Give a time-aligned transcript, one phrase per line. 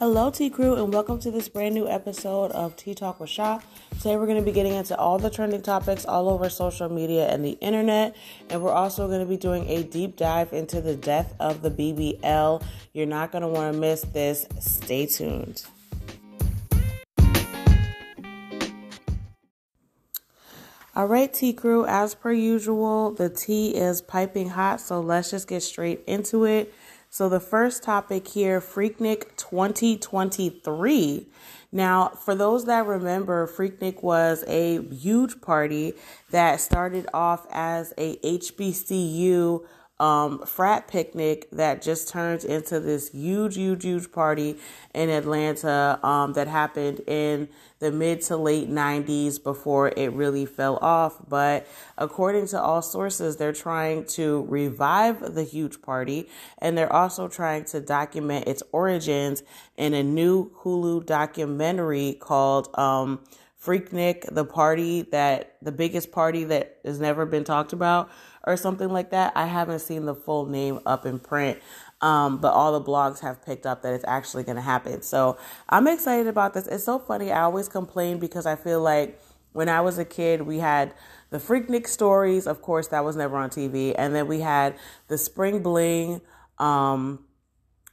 [0.00, 3.60] Hello, T Crew, and welcome to this brand new episode of Tea Talk with Sha.
[3.98, 7.28] Today, we're going to be getting into all the trending topics all over social media
[7.28, 8.16] and the internet,
[8.50, 11.70] and we're also going to be doing a deep dive into the death of the
[11.70, 12.60] BBL.
[12.92, 14.48] You're not going to want to miss this.
[14.58, 15.64] Stay tuned.
[20.96, 25.46] All right, T Crew, as per usual, the tea is piping hot, so let's just
[25.46, 26.74] get straight into it.
[27.14, 31.28] So the first topic here, Freaknik 2023.
[31.70, 35.92] Now, for those that remember, Freaknik was a huge party
[36.32, 39.64] that started off as a HBCU
[40.00, 44.56] um, frat picnic that just turned into this huge, huge, huge party
[44.92, 47.48] in Atlanta um, that happened in
[47.78, 51.18] the mid to late 90s before it really fell off.
[51.28, 57.28] But according to all sources, they're trying to revive the huge party and they're also
[57.28, 59.44] trying to document its origins
[59.76, 62.68] in a new Hulu documentary called.
[62.76, 63.20] Um,
[63.64, 68.10] Freaknik, the party that the biggest party that has never been talked about,
[68.46, 69.32] or something like that.
[69.34, 71.58] I haven't seen the full name up in print,
[72.00, 75.02] um, but all the blogs have picked up that it's actually going to happen.
[75.02, 76.66] So I'm excited about this.
[76.66, 77.32] It's so funny.
[77.32, 79.20] I always complain because I feel like
[79.52, 80.92] when I was a kid, we had
[81.30, 82.46] the Freaknik stories.
[82.46, 84.76] Of course, that was never on TV, and then we had
[85.08, 86.20] the Spring Bling.
[86.58, 87.24] Um,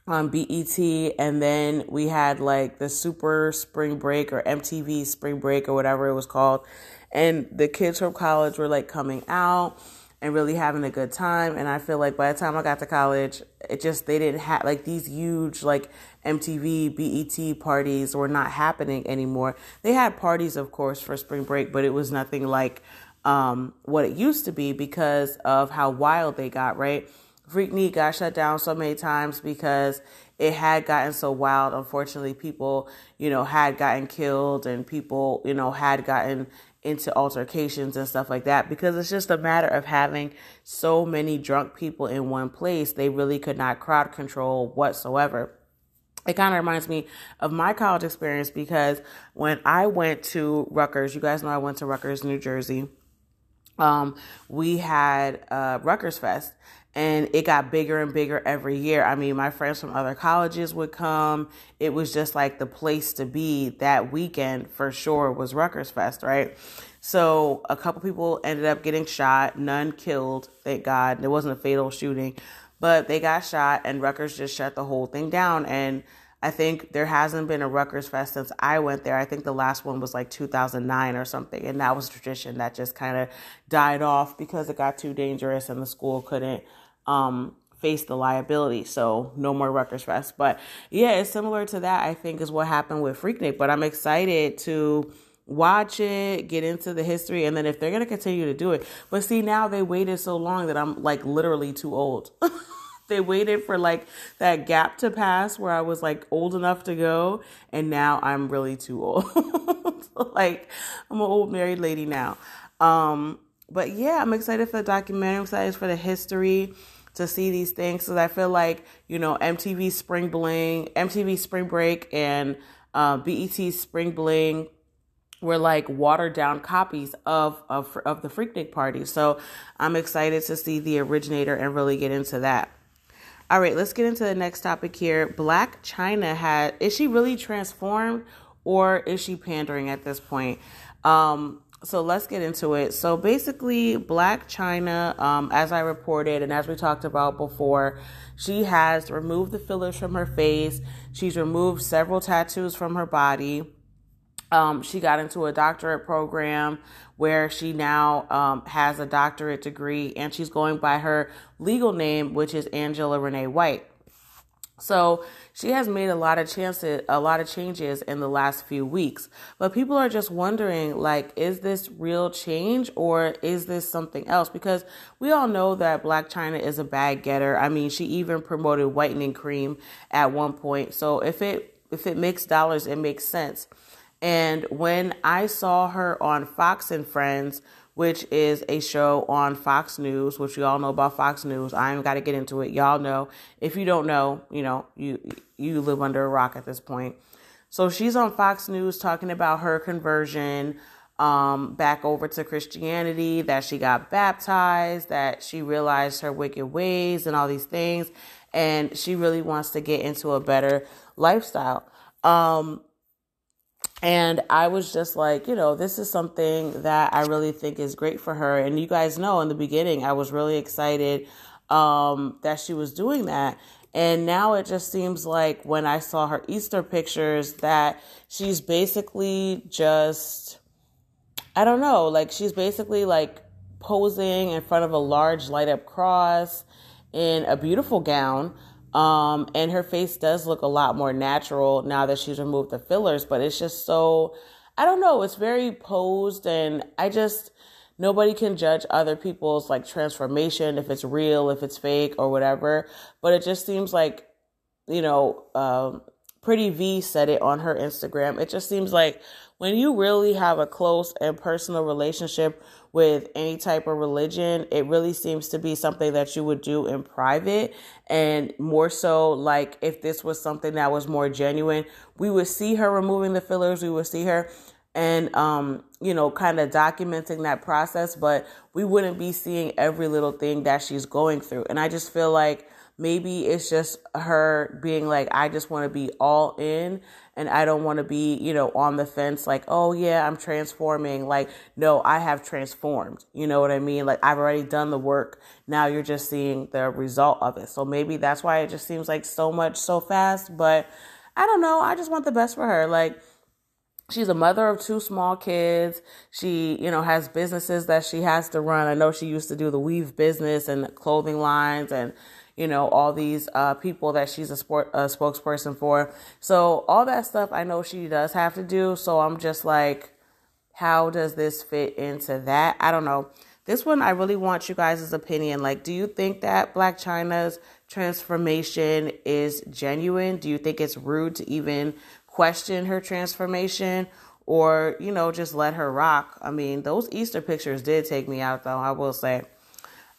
[0.06, 0.78] on BET,
[1.18, 6.08] and then we had like the Super Spring Break or MTV Spring Break or whatever
[6.08, 6.66] it was called.
[7.12, 9.78] And the kids from college were like coming out
[10.20, 11.56] and really having a good time.
[11.56, 14.40] And I feel like by the time I got to college, it just, they didn't
[14.40, 15.90] have like these huge like
[16.24, 19.56] MTV, BET parties were not happening anymore.
[19.82, 22.82] They had parties, of course, for spring break, but it was nothing like
[23.24, 27.08] um, what it used to be because of how wild they got, right?
[27.52, 30.00] Freaknik got shut down so many times because
[30.38, 31.74] it had gotten so wild.
[31.74, 36.46] Unfortunately, people, you know, had gotten killed and people, you know, had gotten
[36.82, 40.32] into altercations and stuff like that because it's just a matter of having
[40.64, 42.92] so many drunk people in one place.
[42.92, 45.58] They really could not crowd control whatsoever.
[46.26, 47.06] It kind of reminds me
[47.40, 49.00] of my college experience because
[49.34, 52.88] when I went to Rutgers, you guys know I went to Rutgers, New Jersey.
[53.78, 54.16] Um,
[54.48, 56.52] we had uh, Rutgers Fest,
[56.94, 59.02] and it got bigger and bigger every year.
[59.02, 61.48] I mean, my friends from other colleges would come.
[61.80, 66.22] It was just like the place to be that weekend for sure was Rutgers Fest,
[66.22, 66.56] right?
[67.00, 71.20] So a couple people ended up getting shot, none killed, thank God.
[71.20, 72.36] There wasn't a fatal shooting,
[72.78, 75.64] but they got shot and Rutgers just shut the whole thing down.
[75.64, 76.02] And
[76.42, 79.16] I think there hasn't been a Rutgers Fest since I went there.
[79.16, 81.64] I think the last one was like 2009 or something.
[81.64, 83.28] And that was a tradition that just kind of
[83.68, 86.62] died off because it got too dangerous and the school couldn't
[87.06, 88.84] um, face the liability.
[88.84, 90.34] So no more Rutgers Fest.
[90.36, 90.58] But
[90.90, 93.58] yeah, it's similar to that, I think, is what happened with Freaknik.
[93.58, 95.12] But I'm excited to
[95.46, 98.86] watch it, get into the history, and then if they're gonna continue to do it.
[99.10, 102.30] But see, now they waited so long that I'm like literally too old.
[103.08, 104.06] they waited for like
[104.38, 108.48] that gap to pass where I was like old enough to go, and now I'm
[108.48, 109.26] really too old.
[110.34, 110.68] like
[111.10, 112.38] I'm an old married lady now.
[112.80, 113.38] Um,
[113.72, 115.36] but yeah, I'm excited for the documentary.
[115.36, 116.74] I'm excited for the history
[117.14, 121.66] to see these things because I feel like you know MTV Spring Bling, MTV Spring
[121.66, 122.56] Break, and
[122.94, 124.68] uh, BET Spring Bling
[125.40, 129.04] were like watered down copies of of of the Freaknik party.
[129.04, 129.38] So
[129.78, 132.70] I'm excited to see the originator and really get into that.
[133.50, 135.28] All right, let's get into the next topic here.
[135.28, 138.24] Blac Chyna had is she really transformed
[138.64, 140.60] or is she pandering at this point?
[141.04, 142.94] Um, so let's get into it.
[142.94, 147.98] So basically, Blac Chyna, um, as I reported and as we talked about before,
[148.36, 150.80] she has removed the fillers from her face.
[151.12, 153.64] She's removed several tattoos from her body.
[154.50, 156.78] Um, she got into a doctorate program
[157.16, 162.34] where she now um, has a doctorate degree and she's going by her legal name,
[162.34, 163.86] which is Angela Renee White.
[164.82, 168.66] So she has made a lot of chances, a lot of changes in the last
[168.66, 169.28] few weeks.
[169.58, 174.48] But people are just wondering, like, is this real change or is this something else?
[174.48, 174.84] Because
[175.20, 177.56] we all know that Blac Chyna is a bag getter.
[177.56, 179.78] I mean, she even promoted whitening cream
[180.10, 180.94] at one point.
[180.94, 183.68] So if it if it makes dollars, it makes sense.
[184.20, 187.62] And when I saw her on Fox and Friends
[187.94, 191.74] which is a show on Fox News, which you all know about Fox News.
[191.74, 192.72] I ain't got to get into it.
[192.72, 193.28] Y'all know.
[193.60, 195.20] If you don't know, you know, you
[195.58, 197.16] you live under a rock at this point.
[197.68, 200.78] So she's on Fox News talking about her conversion
[201.18, 207.26] um, back over to Christianity, that she got baptized, that she realized her wicked ways
[207.26, 208.10] and all these things,
[208.52, 210.86] and she really wants to get into a better
[211.16, 211.86] lifestyle.
[212.24, 212.82] Um,
[214.02, 217.94] and I was just like, you know, this is something that I really think is
[217.94, 218.58] great for her.
[218.58, 221.28] And you guys know in the beginning, I was really excited
[221.70, 223.58] um, that she was doing that.
[223.94, 229.62] And now it just seems like when I saw her Easter pictures that she's basically
[229.68, 230.58] just,
[231.54, 233.40] I don't know, like she's basically like
[233.78, 236.64] posing in front of a large light up cross
[237.12, 238.54] in a beautiful gown.
[238.94, 242.78] Um, and her face does look a lot more natural now that she's removed the
[242.78, 244.34] fillers, but it's just so,
[244.76, 247.52] I don't know, it's very posed and I just,
[247.98, 252.86] nobody can judge other people's like transformation, if it's real, if it's fake or whatever.
[253.22, 254.26] But it just seems like,
[254.86, 256.02] you know, um,
[256.42, 258.40] Pretty Vee said it on her Instagram.
[258.40, 259.22] It just seems like
[259.62, 264.84] when you really have a close and personal relationship with any type of religion, it
[264.86, 267.72] really seems to be something that you would do in private.
[268.08, 271.84] And more so, like if this was something that was more genuine,
[272.18, 274.50] we would see her removing the fillers, we would see her
[274.96, 278.44] and um, you know, kind of documenting that process, but
[278.74, 281.66] we wouldn't be seeing every little thing that she's going through.
[281.70, 282.68] And I just feel like
[282.98, 287.00] maybe it's just her being like, I just want to be all in
[287.34, 290.36] and I don't want to be, you know, on the fence like, oh yeah, I'm
[290.36, 291.26] transforming.
[291.26, 293.24] Like, no, I have transformed.
[293.32, 294.04] You know what I mean?
[294.04, 295.40] Like I've already done the work.
[295.66, 297.68] Now you're just seeing the result of it.
[297.68, 300.86] So maybe that's why it just seems like so much so fast, but
[301.36, 301.80] I don't know.
[301.80, 302.86] I just want the best for her.
[302.86, 303.18] Like
[304.10, 306.02] she's a mother of two small kids.
[306.30, 308.86] She, you know, has businesses that she has to run.
[308.86, 312.12] I know she used to do the weave business and clothing lines and
[312.56, 316.12] you know, all these uh, people that she's a sport a spokesperson for.
[316.40, 318.96] So all that stuff I know she does have to do.
[318.96, 320.12] So I'm just like,
[320.74, 322.76] how does this fit into that?
[322.80, 323.28] I don't know.
[323.64, 325.62] This one I really want you guys' opinion.
[325.62, 330.38] Like, do you think that Blac Chyna's transformation is genuine?
[330.38, 331.94] Do you think it's rude to even
[332.26, 334.08] question her transformation?
[334.44, 336.36] Or, you know, just let her rock.
[336.42, 339.42] I mean, those Easter pictures did take me out, though, I will say.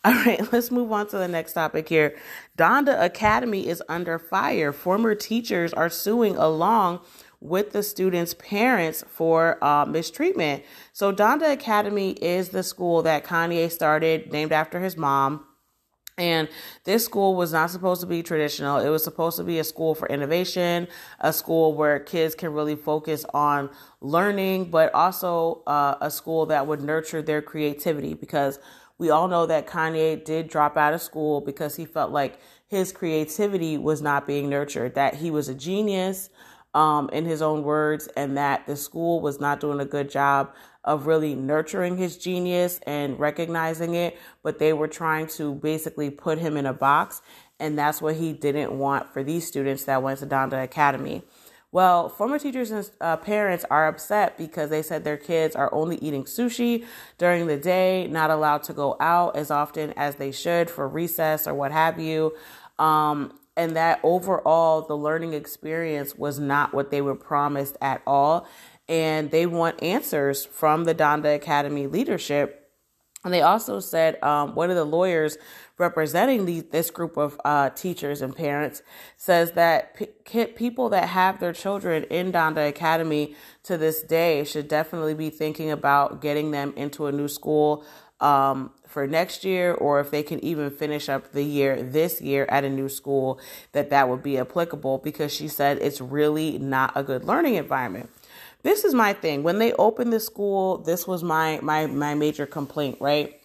[0.05, 2.17] All right, let's move on to the next topic here.
[2.57, 4.73] Donda Academy is under fire.
[4.73, 6.99] Former teachers are suing along
[7.39, 10.63] with the students' parents for uh, mistreatment.
[10.91, 15.45] So, Donda Academy is the school that Kanye started, named after his mom.
[16.17, 16.47] And
[16.83, 18.79] this school was not supposed to be traditional.
[18.79, 20.87] It was supposed to be a school for innovation,
[21.19, 26.67] a school where kids can really focus on learning, but also uh, a school that
[26.67, 28.59] would nurture their creativity because
[29.03, 32.93] we all know that Kanye did drop out of school because he felt like his
[32.93, 36.29] creativity was not being nurtured, that he was a genius
[36.73, 40.53] um, in his own words, and that the school was not doing a good job
[40.85, 46.37] of really nurturing his genius and recognizing it, but they were trying to basically put
[46.37, 47.21] him in a box.
[47.59, 51.23] And that's what he didn't want for these students that went to Donda Academy.
[51.73, 55.95] Well, former teachers and uh, parents are upset because they said their kids are only
[55.97, 56.85] eating sushi
[57.17, 61.47] during the day, not allowed to go out as often as they should for recess
[61.47, 62.35] or what have you.
[62.77, 68.47] Um, and that overall, the learning experience was not what they were promised at all.
[68.87, 72.69] And they want answers from the Donda Academy leadership.
[73.25, 75.37] And they also said um, one of the lawyers
[75.77, 78.81] representing this group of uh, teachers and parents
[79.17, 84.67] says that p- people that have their children in Donda Academy to this day should
[84.67, 87.83] definitely be thinking about getting them into a new school
[88.19, 92.45] um, for next year, or if they can even finish up the year this year
[92.47, 93.39] at a new school,
[93.73, 98.09] that that would be applicable because she said it's really not a good learning environment.
[98.61, 99.43] This is my thing.
[99.43, 103.42] When they opened the school, this was my my my major complaint, right?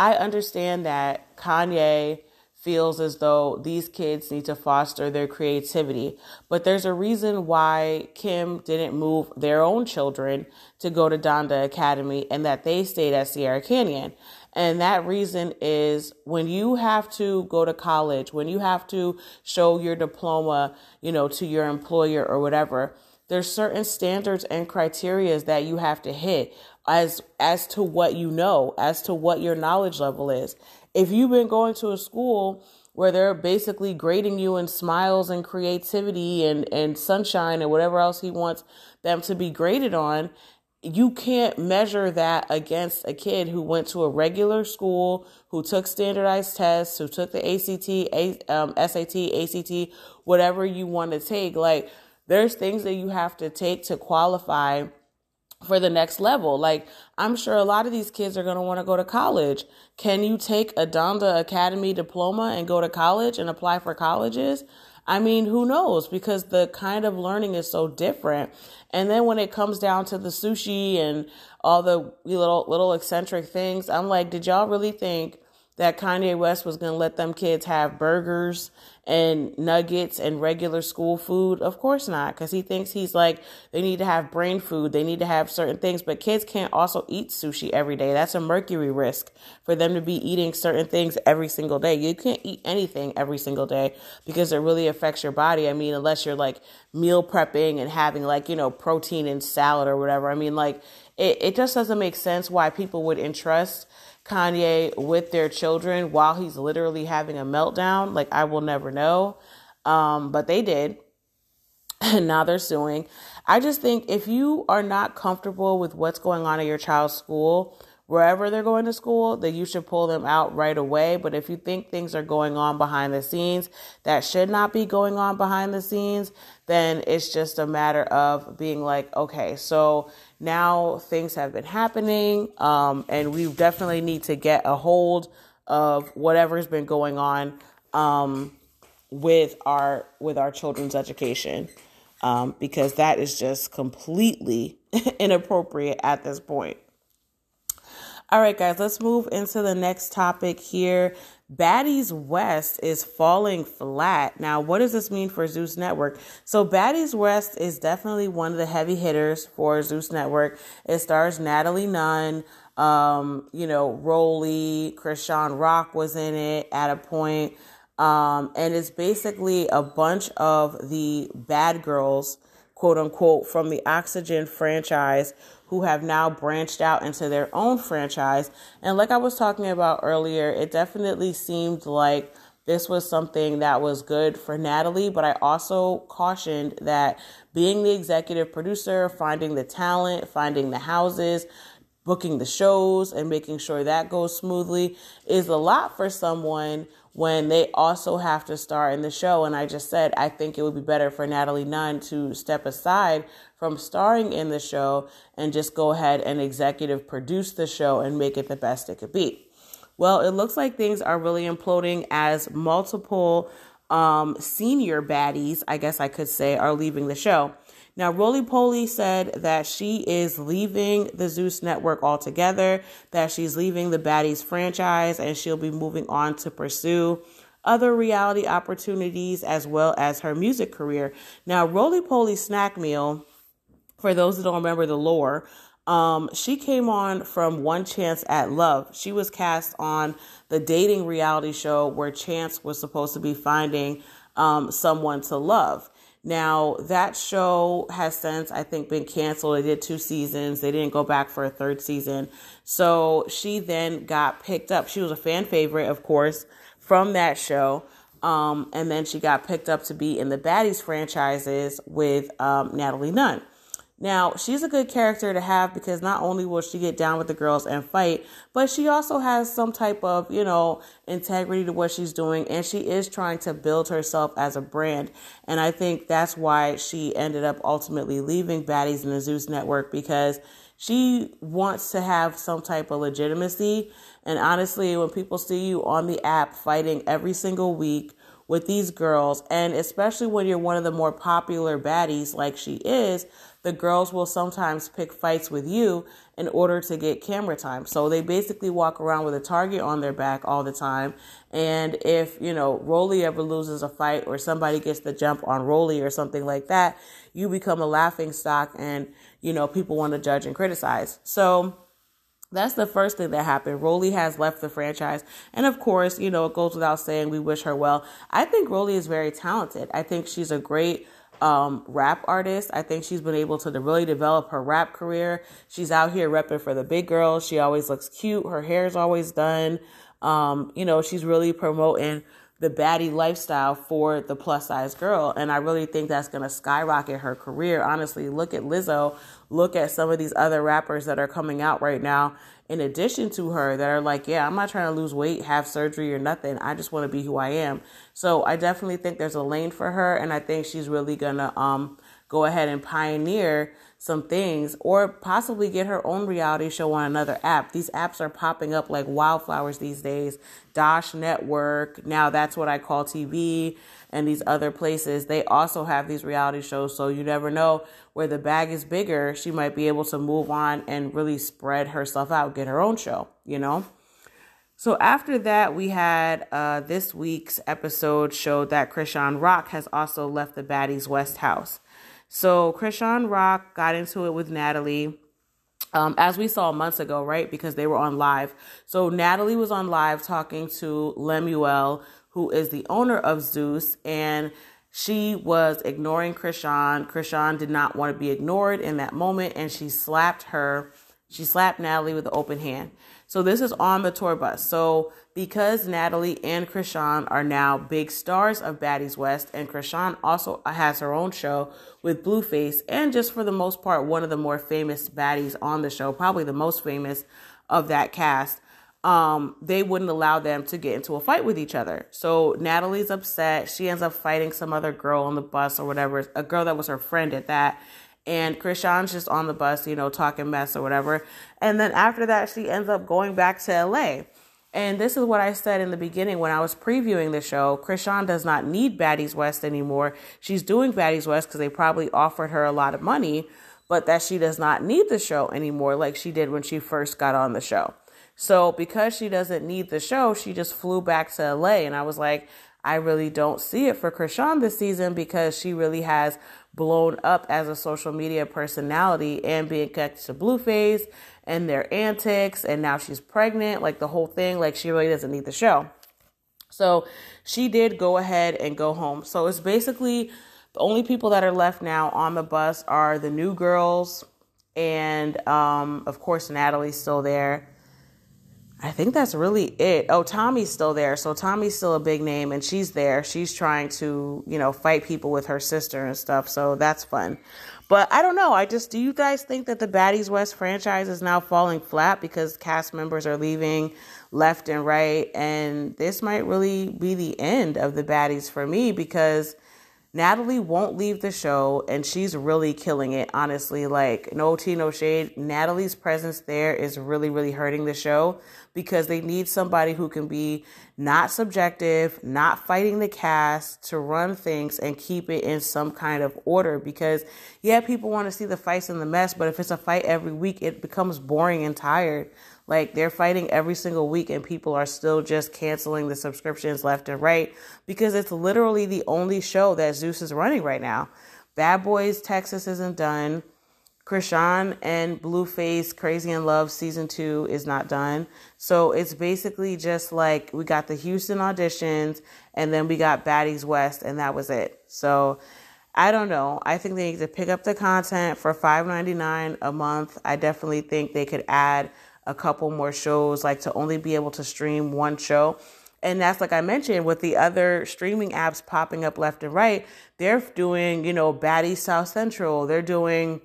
[0.00, 2.20] I understand that Kanye
[2.54, 6.16] feels as though these kids need to foster their creativity,
[6.48, 10.46] but there's a reason why Kim didn't move their own children
[10.78, 14.14] to go to Donda Academy and that they stayed at Sierra Canyon.
[14.54, 19.18] And that reason is when you have to go to college, when you have to
[19.42, 22.96] show your diploma, you know, to your employer or whatever,
[23.30, 26.52] there's certain standards and criterias that you have to hit
[26.86, 30.56] as as to what you know, as to what your knowledge level is.
[30.94, 35.44] If you've been going to a school where they're basically grading you in smiles and
[35.44, 38.64] creativity and, and sunshine and whatever else he wants
[39.02, 40.30] them to be graded on,
[40.82, 45.86] you can't measure that against a kid who went to a regular school, who took
[45.86, 49.92] standardized tests, who took the ACT, a, um, SAT, ACT,
[50.24, 51.54] whatever you want to take.
[51.54, 51.90] Like,
[52.26, 54.86] there's things that you have to take to qualify
[55.62, 56.58] for the next level.
[56.58, 56.86] Like,
[57.18, 59.64] I'm sure a lot of these kids are going to want to go to college.
[59.96, 64.64] Can you take a Donda Academy diploma and go to college and apply for colleges?
[65.06, 66.08] I mean, who knows?
[66.08, 68.52] Because the kind of learning is so different.
[68.90, 71.26] And then when it comes down to the sushi and
[71.62, 75.38] all the little little eccentric things, I'm like, did y'all really think
[75.80, 78.70] that Kanye West was going to let them kids have burgers
[79.06, 81.62] and nuggets and regular school food?
[81.62, 85.02] Of course not, because he thinks he's like, they need to have brain food, they
[85.02, 88.12] need to have certain things, but kids can't also eat sushi every day.
[88.12, 89.32] That's a mercury risk
[89.64, 91.94] for them to be eating certain things every single day.
[91.94, 93.94] You can't eat anything every single day
[94.26, 95.66] because it really affects your body.
[95.66, 96.60] I mean, unless you're like
[96.92, 100.30] meal prepping and having like, you know, protein and salad or whatever.
[100.30, 100.82] I mean, like,
[101.16, 103.86] it, it just doesn't make sense why people would entrust
[104.30, 108.14] Kanye with their children while he's literally having a meltdown.
[108.14, 109.36] Like, I will never know.
[109.84, 110.98] Um, but they did.
[112.02, 113.06] And now they're suing.
[113.46, 117.12] I just think if you are not comfortable with what's going on at your child's
[117.12, 117.76] school,
[118.10, 121.16] wherever they're going to school, that you should pull them out right away.
[121.16, 123.70] But if you think things are going on behind the scenes
[124.02, 126.32] that should not be going on behind the scenes,
[126.66, 132.48] then it's just a matter of being like, okay, so now things have been happening,
[132.58, 135.28] um, and we definitely need to get a hold
[135.66, 137.58] of whatever's been going on
[137.92, 138.56] um,
[139.10, 141.68] with our with our children's education.
[142.22, 144.78] Um, because that is just completely
[145.18, 146.76] inappropriate at this point.
[148.32, 151.16] All right, guys, let's move into the next topic here.
[151.52, 154.38] Baddies West is falling flat.
[154.38, 156.20] Now, what does this mean for Zeus Network?
[156.44, 160.60] So, Baddies West is definitely one of the heavy hitters for Zeus Network.
[160.84, 162.44] It stars Natalie Nunn,
[162.76, 167.54] um, you know, Roly, Chrisean Rock was in it at a point.
[167.98, 172.38] Um, and it's basically a bunch of the bad girls,
[172.80, 175.34] quote unquote, from the Oxygen franchise
[175.66, 178.50] who have now branched out into their own franchise.
[178.80, 182.34] And like I was talking about earlier, it definitely seemed like
[182.64, 187.18] this was something that was good for Natalie, but I also cautioned that
[187.52, 191.44] being the executive producer, finding the talent, finding the houses,
[192.06, 194.96] booking the shows, and making sure that goes smoothly
[195.26, 196.86] is a lot for someone
[197.20, 199.44] when they also have to star in the show.
[199.44, 202.64] And I just said, I think it would be better for Natalie Nunn to step
[202.64, 203.26] aside
[203.58, 208.16] from starring in the show and just go ahead and executive produce the show and
[208.16, 209.46] make it the best it could be.
[209.98, 213.50] Well, it looks like things are really imploding as multiple
[213.90, 217.52] um, senior baddies, I guess I could say, are leaving the show.
[218.00, 223.90] Now, Roly Poly said that she is leaving the Zeus network altogether, that she's leaving
[223.90, 227.20] the Baddies franchise, and she'll be moving on to pursue
[227.62, 231.12] other reality opportunities as well as her music career.
[231.44, 233.26] Now, Roly Poly Snack Meal
[233.98, 235.46] for those that don't remember the lore,
[235.86, 238.96] um, she came on from One Chance at Love.
[238.96, 240.14] She was cast on
[240.48, 244.02] the dating reality show where Chance was supposed to be finding
[244.36, 245.90] um, someone to love.
[246.22, 249.56] Now, that show has since, I think, been canceled.
[249.56, 250.60] They did two seasons.
[250.60, 252.28] They didn't go back for a third season.
[252.62, 254.86] So she then got picked up.
[254.86, 256.44] She was a fan favorite, of course,
[256.78, 257.84] from that show.
[258.22, 262.76] Um, and then she got picked up to be in the Baddies franchises with um,
[262.76, 263.40] Natalie Nunn.
[264.02, 267.26] Now, she's a good character to have because not only will she get down with
[267.26, 271.72] the girls and fight, but she also has some type of, you know, integrity to
[271.74, 275.10] what she's doing and she is trying to build herself as a brand.
[275.44, 279.92] And I think that's why she ended up ultimately leaving Baddies in the Zeus network
[279.92, 280.40] because
[280.78, 283.92] she wants to have some type of legitimacy.
[284.24, 288.12] And honestly, when people see you on the app fighting every single week,
[288.50, 292.74] with these girls, and especially when you're one of the more popular baddies like she
[292.78, 293.24] is,
[293.62, 296.06] the girls will sometimes pick fights with you
[296.38, 297.84] in order to get camera time.
[297.84, 301.12] So they basically walk around with a target on their back all the time.
[301.50, 305.62] And if, you know, Roly ever loses a fight or somebody gets the jump on
[305.62, 306.96] Roly or something like that,
[307.34, 309.08] you become a laughing stock and,
[309.42, 311.18] you know, people want to judge and criticize.
[311.22, 311.76] So,
[312.52, 313.80] that's the first thing that happened.
[313.80, 315.22] Roly has left the franchise.
[315.54, 318.04] And of course, you know, it goes without saying we wish her well.
[318.30, 319.88] I think Roly is very talented.
[319.94, 321.06] I think she's a great
[321.42, 322.70] um, rap artist.
[322.72, 325.42] I think she's been able to really develop her rap career.
[325.68, 327.46] She's out here repping for the big girls.
[327.46, 328.46] She always looks cute.
[328.46, 329.78] Her hair is always done.
[330.22, 332.22] Um, you know, she's really promoting
[332.60, 335.32] the baddie lifestyle for the plus size girl.
[335.34, 337.82] And I really think that's going to skyrocket her career.
[337.82, 339.16] Honestly, look at Lizzo.
[339.48, 342.36] Look at some of these other rappers that are coming out right now
[342.70, 345.66] in addition to her that are like, yeah, I'm not trying to lose weight, have
[345.66, 346.56] surgery, or nothing.
[346.58, 347.80] I just want to be who I am.
[348.14, 351.52] So I definitely think there's a lane for her, and I think she's really gonna
[351.56, 351.98] um,
[352.30, 357.38] go ahead and pioneer some things or possibly get her own reality show on another
[357.42, 357.72] app.
[357.72, 360.38] These apps are popping up like wildflowers these days.
[360.72, 363.76] Dosh Network, now that's what I call TV,
[364.08, 366.96] and these other places, they also have these reality shows.
[366.96, 367.84] So you never know
[368.14, 369.34] where the bag is bigger.
[369.34, 372.96] She might be able to move on and really spread herself out, get her own
[372.96, 373.84] show, you know?
[374.76, 380.26] So after that, we had uh, this week's episode showed that Chrisean Rock has also
[380.26, 381.80] left the Baddies West house.
[382.32, 385.18] So Chrisean Rock got into it with Natalie.
[385.92, 387.50] Um, as we saw months ago, right?
[387.50, 388.54] Because they were on live.
[388.86, 394.52] So Natalie was on live talking to Lemuel, who is the owner of Zeus, and
[394.92, 397.10] she was ignoring Chrisean.
[397.10, 400.92] Chrisean did not want to be ignored in that moment, and she slapped her.
[401.28, 402.92] She slapped Natalie with an open hand.
[403.26, 404.64] So this is on the tour bus.
[404.64, 410.60] So because Natalie and Chrisean are now big stars of Baddies West, and Chrisean also
[410.66, 411.72] has her own show
[412.02, 415.82] with Blueface, and just for the most part, one of the more famous baddies on
[415.82, 417.24] the show, probably the most famous
[417.68, 418.60] of that cast.
[419.02, 422.06] Um, they wouldn't allow them to get into a fight with each other.
[422.10, 423.70] So Natalie's upset.
[423.70, 426.76] She ends up fighting some other girl on the bus or whatever, a girl that
[426.76, 427.80] was her friend at that
[428.26, 431.24] and Chrisean's just on the bus, you know, talking mess or whatever.
[431.60, 434.22] And then after that, she ends up going back to LA.
[434.72, 437.80] And this is what I said in the beginning when I was previewing the show.
[437.82, 440.14] Chrisean does not need Baddies West anymore.
[440.38, 443.48] She's doing Baddies West because they probably offered her a lot of money,
[443.88, 447.18] but that she does not need the show anymore like she did when she first
[447.18, 447.94] got on the show.
[448.36, 451.82] So because she doesn't need the show, she just flew back to LA.
[451.84, 452.48] And I was like,
[452.84, 456.38] I really don't see it for Chrisean this season because she really has
[456.74, 461.02] blown up as a social media personality and being connected to Blueface
[461.44, 462.64] and their antics.
[462.64, 464.58] And now she's pregnant, like the whole thing.
[464.58, 465.90] Like she really doesn't need the show.
[466.70, 467.06] So
[467.44, 469.24] she did go ahead and go home.
[469.24, 470.30] So it's basically
[470.72, 474.24] the only people that are left now on the bus are the new girls.
[474.76, 477.68] And um, of course, Natalie's still there.
[478.82, 480.06] I think that's really it.
[480.08, 481.14] Oh, Tommy's still there.
[481.14, 483.22] So Tommy's still a big name and she's there.
[483.22, 486.48] She's trying to, you know, fight people with her sister and stuff.
[486.48, 487.36] So that's fun.
[487.88, 488.54] But I don't know.
[488.54, 492.22] I just, do you guys think that the Baddies West franchise is now falling flat
[492.22, 493.92] because cast members are leaving
[494.30, 495.28] left and right?
[495.34, 499.56] And this might really be the end of the Baddies for me because
[500.12, 503.86] Natalie won't leave the show and she's really killing it, honestly.
[503.86, 505.36] Like, no tea, no shade.
[505.36, 508.40] Natalie's presence there is really, really hurting the show
[508.74, 510.64] because they need somebody who can be
[510.96, 516.24] not subjective, not fighting the cast to run things and keep it in some kind
[516.24, 516.80] of order.
[516.80, 517.24] Because,
[517.62, 520.04] yeah, people want to see the fights and the mess, but if it's a fight
[520.04, 522.30] every week, it becomes boring and tired.
[522.70, 527.08] Like they're fighting every single week and people are still just canceling the subscriptions left
[527.08, 527.52] and right
[527.84, 531.08] because it's literally the only show that Zeus is running right now.
[531.56, 533.42] Bad Boys Texas isn't done.
[534.06, 538.28] Chrisean and Blueface Crazy in Love season two is not done.
[538.56, 542.22] So it's basically just like we got the Houston auditions
[542.54, 544.80] and then we got Baddies West and that was it.
[544.86, 545.40] So
[545.96, 546.60] I don't know.
[546.62, 550.18] I think they need to pick up the content for $5.99 a month.
[550.24, 551.90] I definitely think they could add
[552.30, 555.58] a couple more shows, like to only be able to stream one show.
[556.02, 559.86] And that's like I mentioned with the other streaming apps popping up left and right,
[560.16, 563.42] they're doing, you know, Batty South Central, they're doing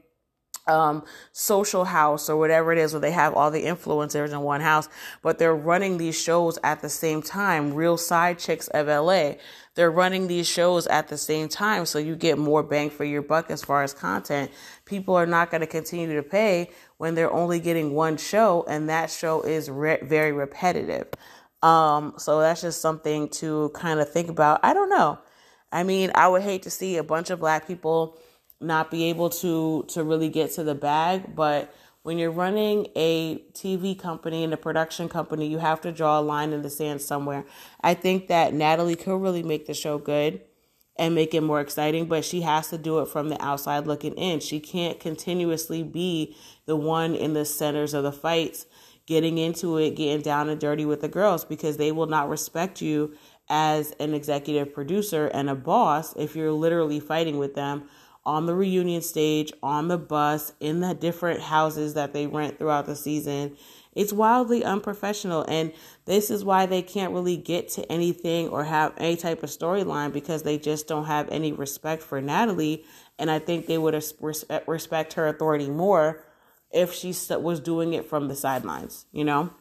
[0.68, 4.62] um, social house or whatever it is where they have all the influencers in one
[4.62, 4.90] house,
[5.22, 7.74] but they're running these shows at the same time.
[7.74, 9.34] Real side chicks of LA.
[9.76, 11.86] They're running these shows at the same time.
[11.86, 14.52] So you get more bang for your buck as far as content.
[14.86, 18.90] People are not going to continue to pay when they're only getting one show and
[18.90, 21.08] that show is re- very repetitive.
[21.62, 24.62] Um, so that's just something to kind of think about.
[24.64, 25.20] I don't know.
[25.72, 28.18] I mean, I would hate to see a bunch of black people
[28.62, 33.40] not be able to to really get to the bag, but when you're running a
[33.54, 37.02] TV company and a production company, you have to draw a line in the sand
[37.02, 37.46] somewhere.
[37.82, 40.42] I think that Natalie could really make the show good
[40.98, 44.14] and make it more exciting, but she has to do it from the outside looking
[44.14, 44.40] in.
[44.40, 46.36] She can't continuously be
[46.68, 48.68] the one in the centers of the fights,
[49.08, 52.84] getting into it, getting down and dirty with the girls because they will not respect
[52.84, 53.16] you
[53.50, 57.90] as an executive producer and a boss if you're literally fighting with them
[58.26, 62.86] on the reunion stage, on the bus, in the different houses that they rent throughout
[62.86, 63.56] the season.
[63.94, 65.46] It's wildly unprofessional.
[65.48, 65.72] And
[66.06, 70.12] this is why they can't really get to anything or have any type of storyline
[70.12, 72.84] because they just don't have any respect for Natalie.
[73.18, 73.94] And I think they would
[74.68, 76.24] respect her authority more
[76.72, 79.52] if she was doing it from the sidelines, you know?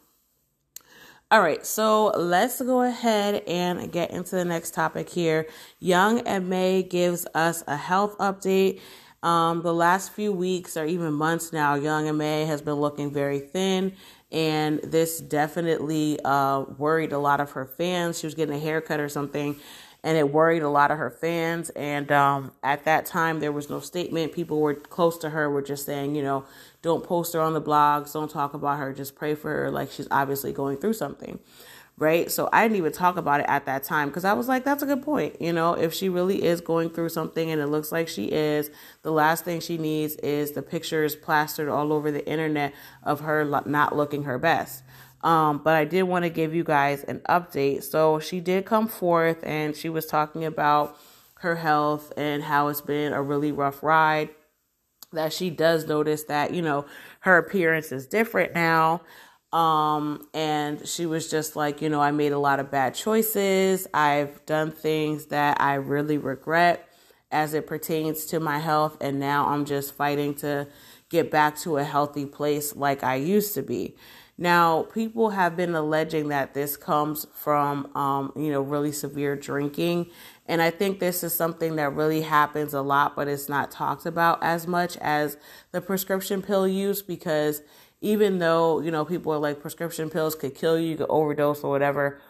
[1.35, 5.49] All right, so let's go ahead and get into the next topic here.
[5.81, 8.79] Young M.A gives us a health update.
[9.21, 13.41] Um, the last few weeks or even months now, Young M.A has been looking very
[13.41, 13.95] thin,
[14.31, 18.21] and this definitely uh, worried a lot of her fans.
[18.21, 19.57] She was getting a haircut or something,
[20.05, 21.69] and it worried a lot of her fans.
[21.71, 24.35] And um, at that time, there was no statement.
[24.35, 26.45] People were close to her were just saying, you know,
[26.85, 29.91] don't post her on the blogs, don't talk about her, just pray for her, like
[29.91, 31.41] she's obviously going through something
[31.97, 32.31] right?
[32.31, 34.83] So I didn't even talk about it at that time because I was like, that's
[34.83, 35.41] a good point.
[35.41, 38.71] You know, if she really is going through something and it looks like she is,
[39.03, 43.45] the last thing she needs is the pictures plastered all over the internet of her
[43.45, 44.83] not looking her best.
[45.23, 47.85] Um, but I did want to give you guys an update.
[47.85, 50.99] So she did come forth and she was talking about
[51.37, 54.31] her health and how it's been a really rough ride.
[55.15, 56.87] That she does notice that, you know,
[57.21, 59.03] her appearance is different now.
[59.53, 63.87] Um, and she was just like, you know, I made a lot of bad choices.
[63.95, 66.89] I've done things that I really regret
[67.31, 68.97] as it pertains to my health.
[69.01, 70.67] And now I'm just fighting to
[71.09, 73.97] get back to a healthy place like I used to be.
[74.37, 80.11] Now, people have been alleging that this comes from, um, you know, really severe drinking.
[80.47, 84.05] And I think this is something that really happens a lot, but it's not talked
[84.05, 85.39] about as much as
[85.73, 87.63] the prescription pill use because
[88.03, 91.65] even though, you know, people are like prescription pills could kill you, you could overdose
[91.65, 92.21] or whatever,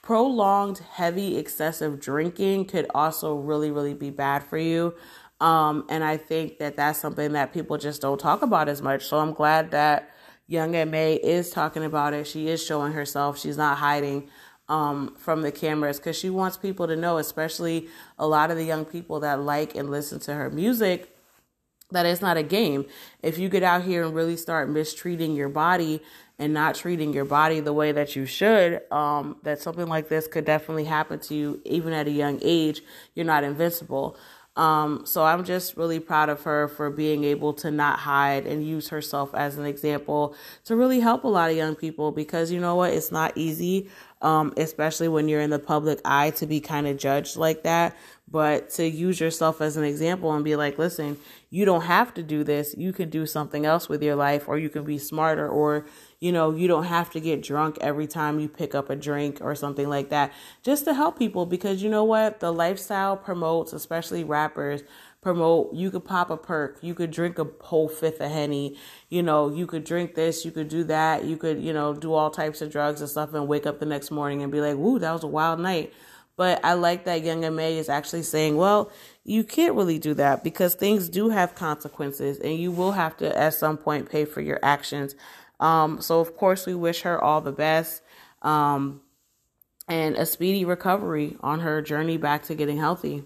[0.00, 4.94] prolonged heavy excessive drinking could also really really be bad for you.
[5.40, 9.06] Um, and I think that that's something that people just don't talk about as much.
[9.06, 10.10] So I'm glad that
[10.46, 12.26] Young M.A is talking about it.
[12.26, 13.38] She is showing herself.
[13.38, 14.28] She's not hiding
[14.72, 18.64] um, from the cameras because she wants people to know, especially a lot of the
[18.64, 21.14] young people that like and listen to her music
[21.90, 22.86] that it's not a game.
[23.22, 26.00] If you get out here and really start mistreating your body
[26.38, 30.26] and not treating your body the way that you should, um, that something like this
[30.26, 32.80] could definitely happen to you even at a young age.
[33.14, 34.16] You're not invincible.
[34.54, 38.66] Um, so I'm just really proud of her for being able to not hide and
[38.66, 42.60] use herself as an example to really help a lot of young people because you
[42.60, 42.92] know what?
[42.92, 43.88] It's not easy,
[44.22, 47.96] um, especially when you're in the public eye to be kind of judged like that.
[48.30, 51.18] But to use yourself as an example and be like, listen,
[51.50, 52.74] you don't have to do this.
[52.78, 55.84] You can do something else with your life, or you can be smarter, or,
[56.18, 59.38] you know, you don't have to get drunk every time you pick up a drink
[59.42, 60.32] or something like that.
[60.62, 62.40] Just to help people because you know what?
[62.40, 64.82] The lifestyle promotes, especially rappers,
[65.22, 68.76] promote you could pop a perk you could drink a whole fifth of henny
[69.08, 72.12] you know you could drink this you could do that you could you know do
[72.12, 74.76] all types of drugs and stuff and wake up the next morning and be like
[74.76, 75.92] woo that was a wild night.
[76.34, 78.90] But i like that young M.A is actually saying well
[79.22, 83.38] you can't really do that because things do have consequences and you will have to
[83.38, 85.14] at some point pay for your actions.
[85.60, 88.02] Um, so of course we wish her all the best
[88.40, 89.02] um,
[89.86, 93.24] and a speedy recovery on her journey back to getting healthy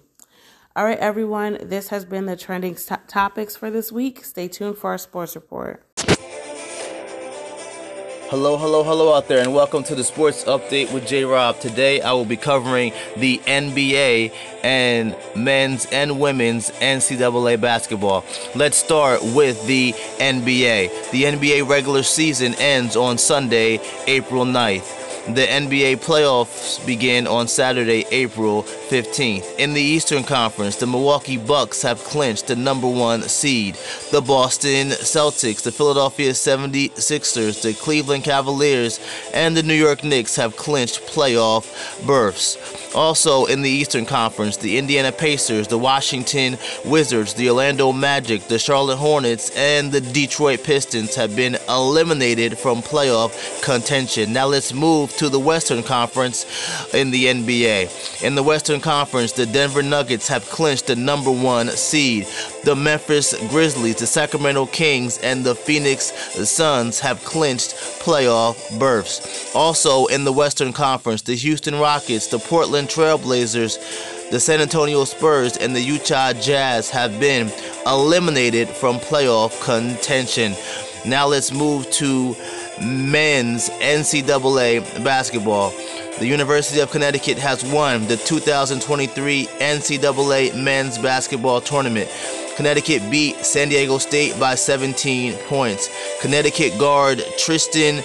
[0.76, 2.76] all right, everyone, this has been the trending
[3.08, 4.22] topics for this week.
[4.22, 5.82] Stay tuned for our sports report.
[8.28, 11.58] Hello, hello, hello out there, and welcome to the Sports Update with J Rob.
[11.60, 18.26] Today I will be covering the NBA and men's and women's NCAA basketball.
[18.54, 21.10] Let's start with the NBA.
[21.10, 25.05] The NBA regular season ends on Sunday, April 9th.
[25.26, 29.56] The NBA playoffs begin on Saturday, April 15th.
[29.58, 33.76] In the Eastern Conference, the Milwaukee Bucks have clinched the number one seed.
[34.12, 39.00] The Boston Celtics, the Philadelphia 76ers, the Cleveland Cavaliers,
[39.34, 42.94] and the New York Knicks have clinched playoff berths.
[42.94, 48.60] Also in the Eastern Conference, the Indiana Pacers, the Washington Wizards, the Orlando Magic, the
[48.60, 54.32] Charlotte Hornets, and the Detroit Pistons have been eliminated from playoff contention.
[54.32, 56.46] Now let's move to the Western Conference
[56.94, 58.22] in the NBA.
[58.22, 62.26] In the Western Conference, the Denver Nuggets have clinched the number one seed.
[62.64, 66.12] The Memphis Grizzlies, the Sacramento Kings, and the Phoenix
[66.48, 69.54] Suns have clinched playoff berths.
[69.54, 73.78] Also in the Western Conference, the Houston Rockets, the Portland Trailblazers,
[74.30, 77.50] the San Antonio Spurs, and the Utah Jazz have been
[77.86, 80.54] eliminated from playoff contention.
[81.04, 82.34] Now let's move to
[82.82, 85.72] men's NCAA basketball.
[86.18, 92.08] The University of Connecticut has won the 2023 NCAA men's basketball tournament.
[92.56, 95.90] Connecticut beat San Diego State by 17 points.
[96.22, 98.02] Connecticut guard Tristen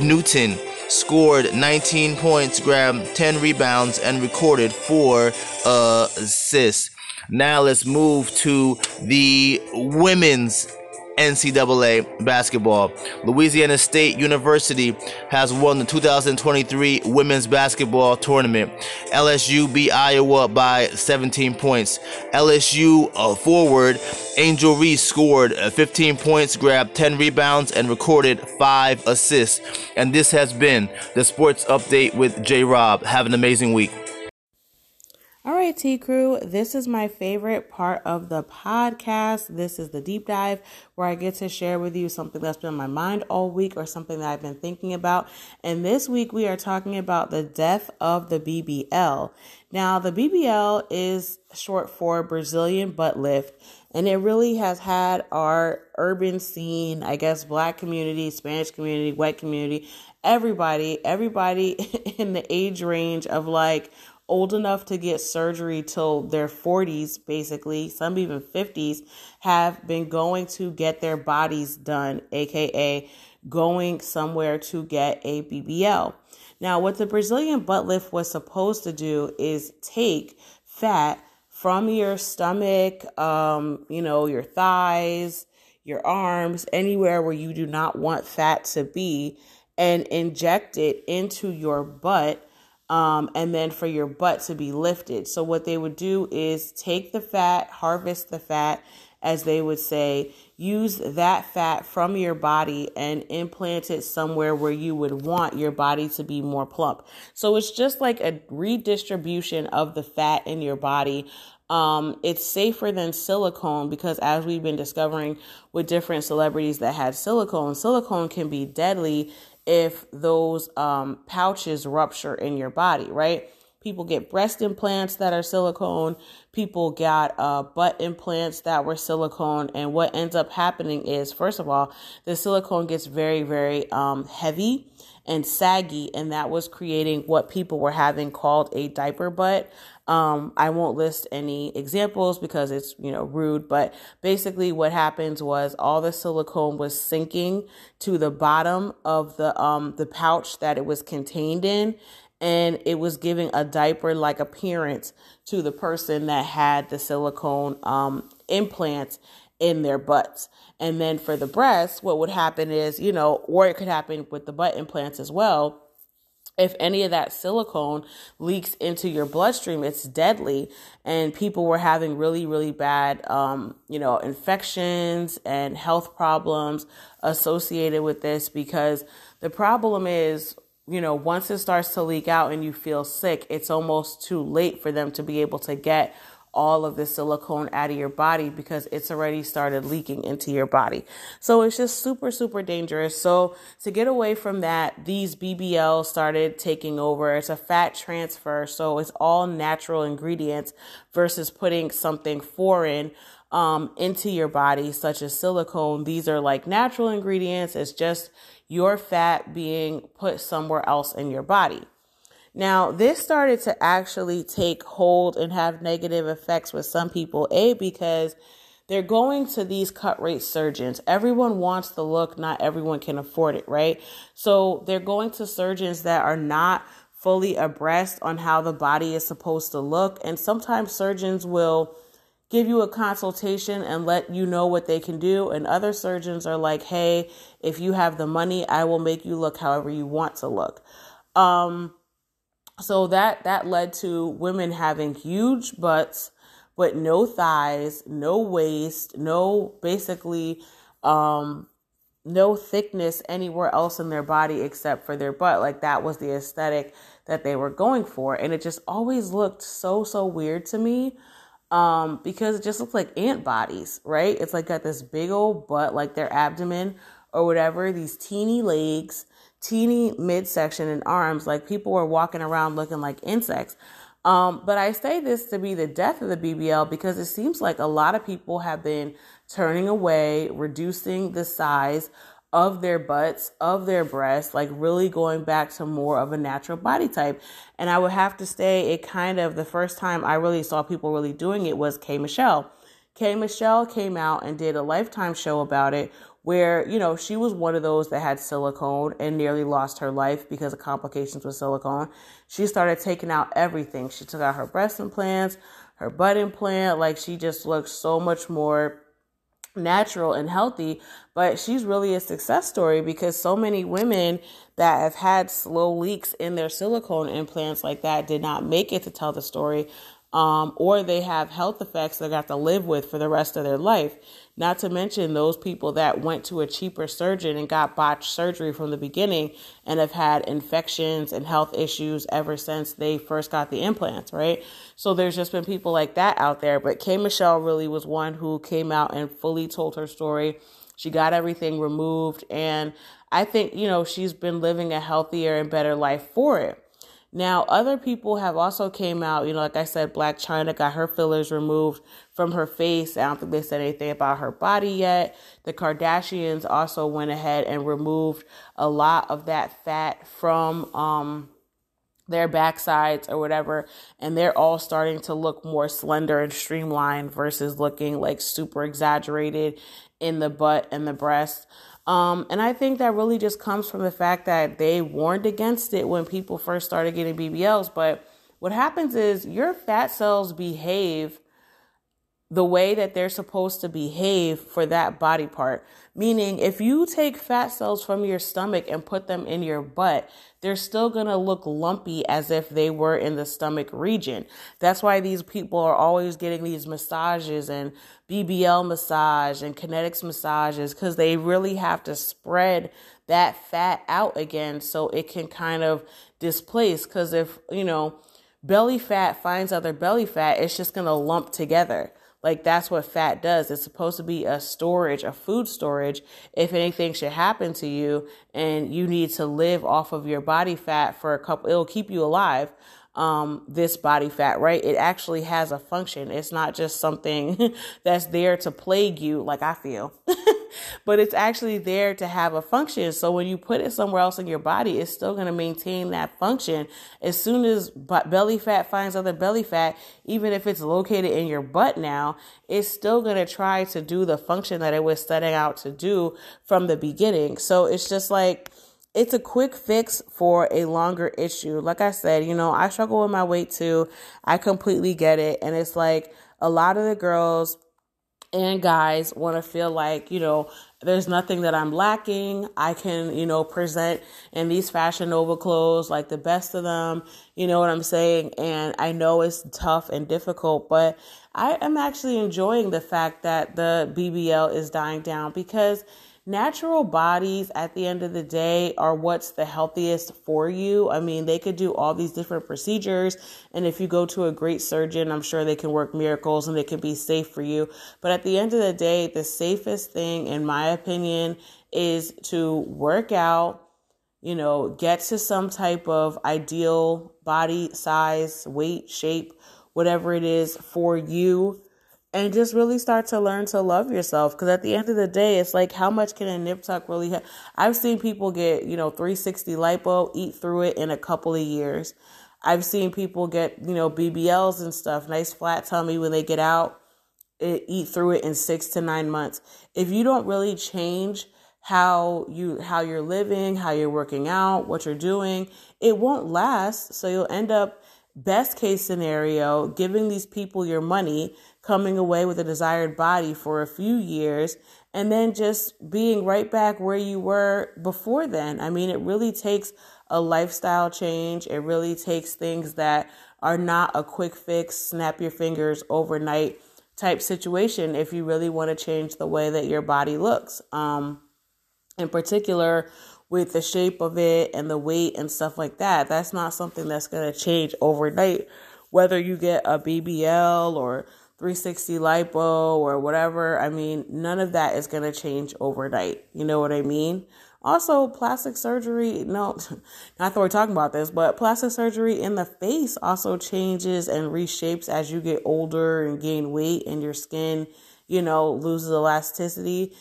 [0.00, 0.56] Newton
[0.88, 5.32] scored 19 points, grabbed 10 rebounds, and recorded 4
[5.66, 6.90] assists.
[7.28, 10.68] Now let's move to the women's
[11.18, 12.92] NCAA basketball.
[13.24, 14.96] Louisiana State University
[15.30, 18.72] has won the 2023 women's basketball tournament.
[19.12, 21.98] LSU beat Iowa by 17 points.
[22.32, 24.00] LSU uh, forward
[24.38, 29.60] Angel Reese scored uh, 15 points, grabbed 10 rebounds, and recorded 5 assists.
[29.96, 33.02] And this has been the sports update with J Rob.
[33.02, 34.07] Have an amazing week.
[35.48, 39.46] All right, T Crew, this is my favorite part of the podcast.
[39.48, 40.60] This is the deep dive
[40.94, 43.72] where I get to share with you something that's been on my mind all week
[43.74, 45.26] or something that I've been thinking about.
[45.64, 49.30] And this week we are talking about the death of the BBL.
[49.72, 53.58] Now, the BBL is short for Brazilian butt lift,
[53.92, 59.38] and it really has had our urban scene, I guess, black community, Spanish community, white
[59.38, 59.88] community,
[60.22, 61.70] everybody, everybody
[62.18, 63.90] in the age range of like,
[64.28, 69.00] old enough to get surgery till their 40s, basically, some even 50s,
[69.40, 73.08] have been going to get their bodies done, aka
[73.48, 76.12] going somewhere to get a BBL.
[76.60, 82.16] Now, what the Brazilian butt lift was supposed to do is take fat from your
[82.18, 85.46] stomach, um, you know, your thighs,
[85.84, 89.38] your arms, anywhere where you do not want fat to be,
[89.76, 92.47] and inject it into your butt
[92.90, 95.28] um, and then for your butt to be lifted.
[95.28, 98.82] So, what they would do is take the fat, harvest the fat,
[99.20, 104.72] as they would say, use that fat from your body and implant it somewhere where
[104.72, 107.06] you would want your body to be more plump.
[107.34, 111.30] So, it's just like a redistribution of the fat in your body.
[111.70, 115.36] Um, it's safer than silicone because, as we've been discovering
[115.72, 119.34] with different celebrities that had silicone, silicone can be deadly
[119.68, 123.48] if those um, pouches rupture in your body, right?
[123.80, 126.16] People get breast implants that are silicone.
[126.52, 129.70] People got uh, butt implants that were silicone.
[129.74, 131.92] And what ends up happening is, first of all,
[132.24, 134.90] the silicone gets very, very um, heavy
[135.28, 139.70] and saggy, and that was creating what people were having called a diaper butt.
[140.08, 145.42] Um, I won't list any examples because it's you know rude, but basically what happens
[145.42, 147.68] was all the silicone was sinking
[148.00, 151.94] to the bottom of the um the pouch that it was contained in,
[152.40, 155.12] and it was giving a diaper like appearance
[155.44, 159.18] to the person that had the silicone um implants
[159.60, 160.48] in their butts.
[160.80, 164.26] And then for the breasts, what would happen is, you know, or it could happen
[164.30, 165.82] with the butt implants as well.
[166.56, 168.04] If any of that silicone
[168.40, 170.68] leaks into your bloodstream, it's deadly.
[171.04, 176.86] And people were having really, really bad, um, you know, infections and health problems
[177.22, 179.04] associated with this because
[179.40, 180.56] the problem is,
[180.88, 184.42] you know, once it starts to leak out and you feel sick, it's almost too
[184.42, 186.14] late for them to be able to get
[186.52, 190.66] all of the silicone out of your body because it's already started leaking into your
[190.66, 191.04] body.
[191.40, 193.20] So it's just super, super dangerous.
[193.20, 197.34] So to get away from that, these BBL started taking over.
[197.36, 198.66] It's a fat transfer.
[198.66, 200.72] So it's all natural ingredients
[201.12, 203.10] versus putting something foreign
[203.50, 206.04] um, into your body, such as silicone.
[206.04, 207.76] These are like natural ingredients.
[207.76, 208.30] It's just
[208.68, 211.82] your fat being put somewhere else in your body.
[212.58, 217.46] Now, this started to actually take hold and have negative effects with some people.
[217.52, 218.34] A, because
[218.88, 221.00] they're going to these cut rate surgeons.
[221.06, 224.00] Everyone wants the look, not everyone can afford it, right?
[224.34, 229.24] So they're going to surgeons that are not fully abreast on how the body is
[229.24, 230.18] supposed to look.
[230.24, 231.94] And sometimes surgeons will
[232.50, 235.50] give you a consultation and let you know what they can do.
[235.50, 239.36] And other surgeons are like, hey, if you have the money, I will make you
[239.36, 240.82] look however you want to look.
[241.36, 241.94] Um,
[242.80, 246.30] so that that led to women having huge butts
[246.76, 250.60] but no thighs no waist no basically
[251.02, 251.66] um
[252.28, 255.60] no thickness anywhere else in their body except for their butt.
[255.60, 256.94] Like that was the aesthetic
[257.26, 258.34] that they were going for.
[258.34, 261.16] And it just always looked so so weird to me
[261.70, 264.36] um because it just looks like ant bodies right?
[264.40, 266.96] It's like got this big old butt like their abdomen
[267.32, 269.26] or whatever these teeny legs
[269.60, 273.76] teeny midsection and arms, like people were walking around looking like insects.
[274.24, 277.60] Um, but I say this to be the death of the BBL because it seems
[277.60, 279.14] like a lot of people have been
[279.48, 282.10] turning away, reducing the size
[282.52, 286.78] of their butts, of their breasts, like really going back to more of a natural
[286.78, 287.40] body type.
[287.78, 290.82] And I would have to say, it kind of the first time I really saw
[290.82, 292.70] people really doing it was K Michelle.
[293.18, 297.34] K Michelle came out and did a lifetime show about it where, you know, she
[297.34, 301.44] was one of those that had silicone and nearly lost her life because of complications
[301.44, 302.08] with silicone.
[302.46, 304.08] She started taking out everything.
[304.08, 305.58] She took out her breast implants,
[305.96, 307.00] her butt implant.
[307.00, 309.00] Like she just looked so much more
[309.74, 311.00] natural and healthy,
[311.34, 314.38] but she's really a success story because so many women
[314.76, 319.02] that have had slow leaks in their silicone implants like that did not make it
[319.02, 319.88] to tell the story.
[320.30, 323.56] Um, or they have health effects they have got to live with for the rest
[323.56, 324.14] of their life.
[324.58, 328.72] Not to mention those people that went to a cheaper surgeon and got botched surgery
[328.72, 329.52] from the beginning
[329.86, 334.62] and have had infections and health issues ever since they first got the implants, right?
[334.96, 336.78] So there's just been people like that out there.
[336.78, 340.58] But K Michelle really was one who came out and fully told her story.
[340.96, 342.44] She got everything removed.
[342.50, 342.92] And
[343.30, 346.84] I think, you know, she's been living a healthier and better life for it.
[347.30, 350.94] Now, other people have also came out, you know, like I said, Blac Chyna got
[350.94, 353.18] her fillers removed from her face.
[353.18, 355.36] I don't think they said anything about her body yet.
[355.64, 358.44] The Kardashians also went ahead and removed
[358.76, 361.50] a lot of that fat from um
[362.28, 363.86] their backsides or whatever,
[364.18, 369.80] and they're all starting to look more slender and streamlined versus looking like super exaggerated
[370.20, 371.66] in the butt and the breast.
[372.08, 375.92] Um, and I think that really just comes from the fact that they warned against
[375.92, 377.92] it when people first started getting BBLs.
[377.94, 378.26] But
[378.60, 381.38] what happens is your fat cells behave
[382.50, 385.84] the way that they're supposed to behave for that body part.
[386.14, 390.30] Meaning, if you take fat cells from your stomach and put them in your butt,
[390.62, 394.46] they're still gonna look lumpy as if they were in the stomach region.
[394.78, 397.92] That's why these people are always getting these massages and
[398.30, 402.90] BBL massage and kinetics massages because they really have to spread
[403.26, 406.02] that fat out again so it can kind of
[406.38, 407.04] displace.
[407.04, 408.16] Because if, you know,
[408.62, 412.10] belly fat finds other belly fat, it's just gonna lump together.
[412.42, 413.70] Like that's what fat does.
[413.70, 416.22] It's supposed to be a storage, a food storage.
[416.52, 420.76] If anything should happen to you and you need to live off of your body
[420.76, 422.72] fat for a couple, it'll keep you alive
[423.18, 424.82] um, this body fat, right?
[424.82, 426.30] It actually has a function.
[426.30, 430.14] It's not just something that's there to plague you, like I feel,
[431.04, 433.10] but it's actually there to have a function.
[433.10, 436.10] So when you put it somewhere else in your body, it's still going to maintain
[436.10, 436.86] that function.
[437.20, 441.62] As soon as belly fat finds other belly fat, even if it's located in your
[441.62, 442.36] butt now,
[442.68, 445.90] it's still going to try to do the function that it was setting out to
[445.90, 447.58] do from the beginning.
[447.58, 448.70] So it's just like,
[449.18, 451.80] it's a quick fix for a longer issue.
[451.80, 454.08] Like I said, you know, I struggle with my weight too.
[454.44, 455.58] I completely get it.
[455.60, 457.76] And it's like a lot of the girls
[458.52, 460.70] and guys want to feel like, you know,
[461.02, 462.68] there's nothing that I'm lacking.
[462.76, 467.24] I can, you know, present in these Fashion Nova clothes like the best of them.
[467.56, 468.54] You know what I'm saying?
[468.56, 471.18] And I know it's tough and difficult, but
[471.56, 476.04] I am actually enjoying the fact that the BBL is dying down because
[476.48, 481.10] natural bodies at the end of the day are what's the healthiest for you.
[481.10, 483.36] I mean, they could do all these different procedures.
[483.74, 486.76] And if you go to a great surgeon, I'm sure they can work miracles and
[486.76, 487.90] they can be safe for you.
[488.22, 491.58] But at the end of the day, the safest thing, in my opinion,
[491.92, 493.82] is to work out,
[494.40, 499.52] you know, get to some type of ideal body size, weight, shape,
[499.92, 501.82] whatever it is for you
[502.32, 504.52] and just really start to learn to love yourself.
[504.52, 507.08] Because at the end of the day it's like how much can a nip tuck
[507.08, 507.44] really have
[507.76, 511.62] i've seen people get you know 360 lipo eat through it in a couple of
[511.62, 512.14] years.
[512.62, 516.58] I've seen people get you know bbls and stuff nice flat tummy when they get
[516.58, 517.00] out
[517.60, 519.60] eat through it in six to nine months.
[519.94, 521.46] If you don't really change
[521.80, 525.68] how you how you're living how you're working out what you're doing
[526.00, 527.14] it won't last.
[527.14, 528.02] So you'll end up
[528.36, 531.56] best case scenario giving these people your money
[531.88, 534.76] coming away with a desired body for a few years
[535.14, 538.78] and then just being right back where you were before then.
[538.78, 539.94] I mean, it really takes
[540.28, 541.66] a lifestyle change.
[541.66, 543.30] It really takes things that
[543.62, 546.78] are not a quick fix, snap your fingers overnight
[547.16, 550.82] type situation if you really want to change the way that your body looks.
[550.92, 551.40] Um,
[552.18, 553.10] in particular,
[553.48, 557.08] with the shape of it and the weight and stuff like that, that's not something
[557.08, 558.68] that's going to change overnight.
[559.08, 561.24] Whether you get a BBL or
[561.58, 563.80] 360 lipo or whatever.
[563.80, 566.44] I mean, none of that is going to change overnight.
[566.54, 567.46] You know what I mean?
[567.82, 569.76] Also, plastic surgery, no,
[570.38, 574.52] not that we're talking about this, but plastic surgery in the face also changes and
[574.52, 577.86] reshapes as you get older and gain weight and your skin,
[578.26, 580.14] you know, loses elasticity.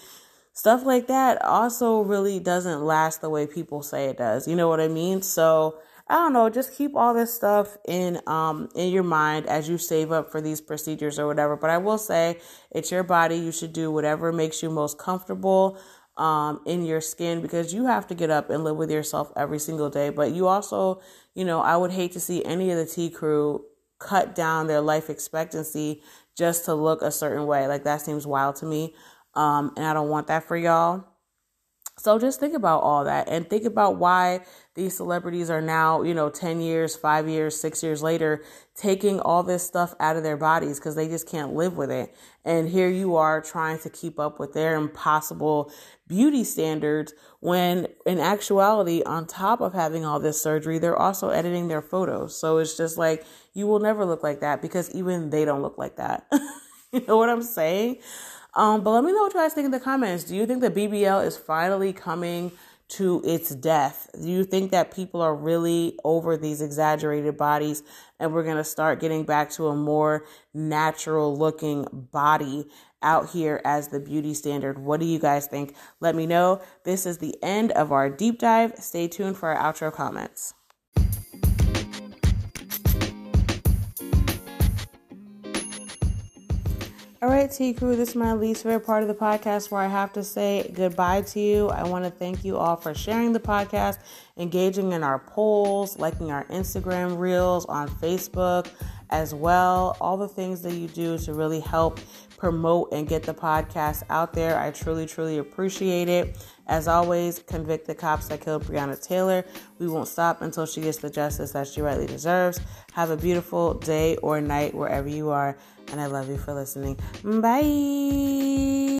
[0.53, 4.47] Stuff like that also really doesn't last the way people say it does.
[4.47, 5.21] You know what I mean?
[5.21, 5.77] So,
[6.09, 9.77] I don't know, just keep all this stuff in um in your mind as you
[9.77, 11.55] save up for these procedures or whatever.
[11.57, 12.39] But I will say
[12.71, 13.35] it's your body.
[13.35, 15.77] You should do whatever makes you most comfortable
[16.15, 19.59] um in your skin because you have to get up and live with yourself every
[19.59, 20.09] single day.
[20.09, 21.01] But you also,
[21.35, 23.65] you know, I would hate to see any of the T crew
[23.99, 26.01] cut down their life expectancy
[26.37, 27.67] just to look a certain way.
[27.67, 28.95] Like that seems wild to me.
[29.33, 31.05] Um, and I don't want that for y'all.
[31.99, 34.41] So just think about all that and think about why
[34.77, 38.43] these celebrities are now, you know, 10 years, five years, six years later,
[38.75, 42.15] taking all this stuff out of their bodies because they just can't live with it.
[42.45, 45.71] And here you are trying to keep up with their impossible
[46.07, 51.67] beauty standards when in actuality, on top of having all this surgery, they're also editing
[51.67, 52.39] their photos.
[52.39, 55.79] So it's just like, you will never look like that because even they don't look
[55.79, 56.27] like that.
[56.91, 57.97] you know what I'm saying?
[58.53, 60.23] Um, but let me know what you guys think in the comments.
[60.23, 62.51] Do you think the BBL is finally coming
[62.89, 64.09] to its death?
[64.19, 67.83] Do you think that people are really over these exaggerated bodies
[68.19, 72.67] and we're going to start getting back to a more natural looking body
[73.01, 74.79] out here as the beauty standard?
[74.79, 75.75] What do you guys think?
[75.99, 76.61] Let me know.
[76.83, 78.75] This is the end of our deep dive.
[78.79, 80.53] Stay tuned for our outro comments.
[87.19, 89.87] All right, T Crew, this is my least favorite part of the podcast where I
[89.87, 91.69] have to say goodbye to you.
[91.69, 93.97] I want to thank you all for sharing the podcast,
[94.37, 98.69] engaging in our polls, liking our Instagram reels on Facebook
[99.09, 99.97] as well.
[99.99, 101.99] All the things that you do to really help
[102.37, 104.59] promote and get the podcast out there.
[104.59, 106.37] I truly, truly appreciate it.
[106.67, 109.45] As always, convict the cops that killed Breonna Taylor.
[109.79, 112.59] We won't stop until she gets the justice that she rightly deserves.
[112.93, 115.57] Have a beautiful day or night wherever you are
[115.91, 116.99] and I love you for listening.
[117.23, 118.99] Bye.